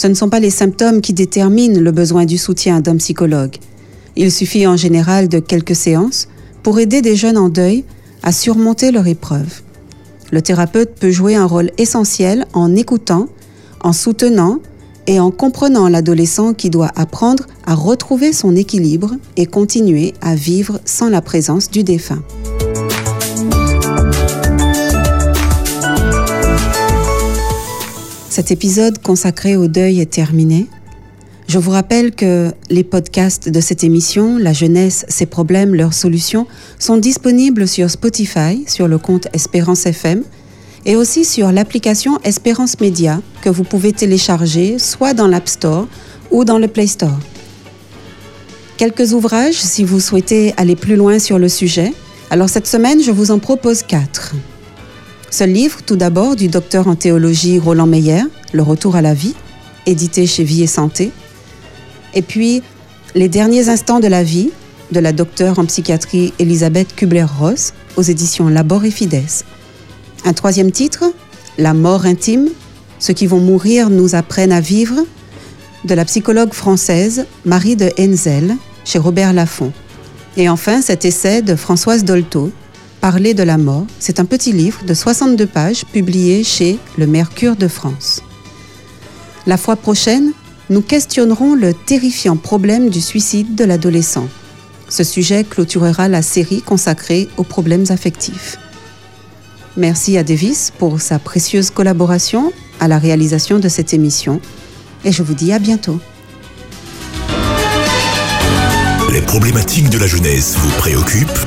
[0.00, 3.56] Ce ne sont pas les symptômes qui déterminent le besoin du soutien d'un psychologue.
[4.16, 6.26] Il suffit en général de quelques séances
[6.62, 7.84] pour aider des jeunes en deuil
[8.22, 9.60] à surmonter leur épreuve.
[10.32, 13.28] Le thérapeute peut jouer un rôle essentiel en écoutant,
[13.82, 14.60] en soutenant
[15.06, 20.80] et en comprenant l'adolescent qui doit apprendre à retrouver son équilibre et continuer à vivre
[20.86, 22.22] sans la présence du défunt.
[28.40, 30.66] Cet épisode consacré au deuil est terminé.
[31.46, 36.46] Je vous rappelle que les podcasts de cette émission, La jeunesse, ses problèmes, leurs solutions,
[36.78, 40.22] sont disponibles sur Spotify, sur le compte Espérance FM,
[40.86, 45.86] et aussi sur l'application Espérance Média que vous pouvez télécharger soit dans l'App Store
[46.30, 47.18] ou dans le Play Store.
[48.78, 51.92] Quelques ouvrages si vous souhaitez aller plus loin sur le sujet.
[52.30, 54.34] Alors cette semaine, je vous en propose quatre.
[55.30, 58.22] Ce livre, tout d'abord, du docteur en théologie Roland Meyer,
[58.52, 59.36] Le retour à la vie,
[59.86, 61.12] édité chez Vie et Santé.
[62.14, 62.62] Et puis,
[63.14, 64.50] Les derniers instants de la vie,
[64.90, 69.22] de la docteure en psychiatrie Elisabeth Kubler-Ross, aux éditions Labor et Fides.
[70.24, 71.04] Un troisième titre,
[71.58, 72.48] La mort intime,
[72.98, 74.96] ceux qui vont mourir nous apprennent à vivre,
[75.84, 79.72] de la psychologue française Marie de Henzel chez Robert Laffont.
[80.36, 82.50] Et enfin, cet essai de Françoise Dolto,
[83.00, 87.56] Parler de la mort, c'est un petit livre de 62 pages publié chez Le Mercure
[87.56, 88.22] de France.
[89.46, 90.32] La fois prochaine,
[90.68, 94.28] nous questionnerons le terrifiant problème du suicide de l'adolescent.
[94.90, 98.58] Ce sujet clôturera la série consacrée aux problèmes affectifs.
[99.78, 104.42] Merci à Davis pour sa précieuse collaboration à la réalisation de cette émission
[105.06, 105.98] et je vous dis à bientôt.
[109.10, 111.46] Les problématiques de la jeunesse vous préoccupent?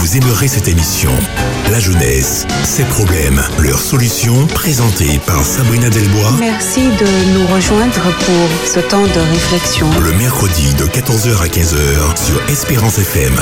[0.00, 1.10] Vous aimerez cette émission.
[1.70, 6.32] La jeunesse, ses problèmes, leurs solutions, présentée par Sabrina Delbois.
[6.40, 9.86] Merci de nous rejoindre pour ce temps de réflexion.
[10.00, 13.34] Le mercredi de 14h à 15h sur Espérance FM.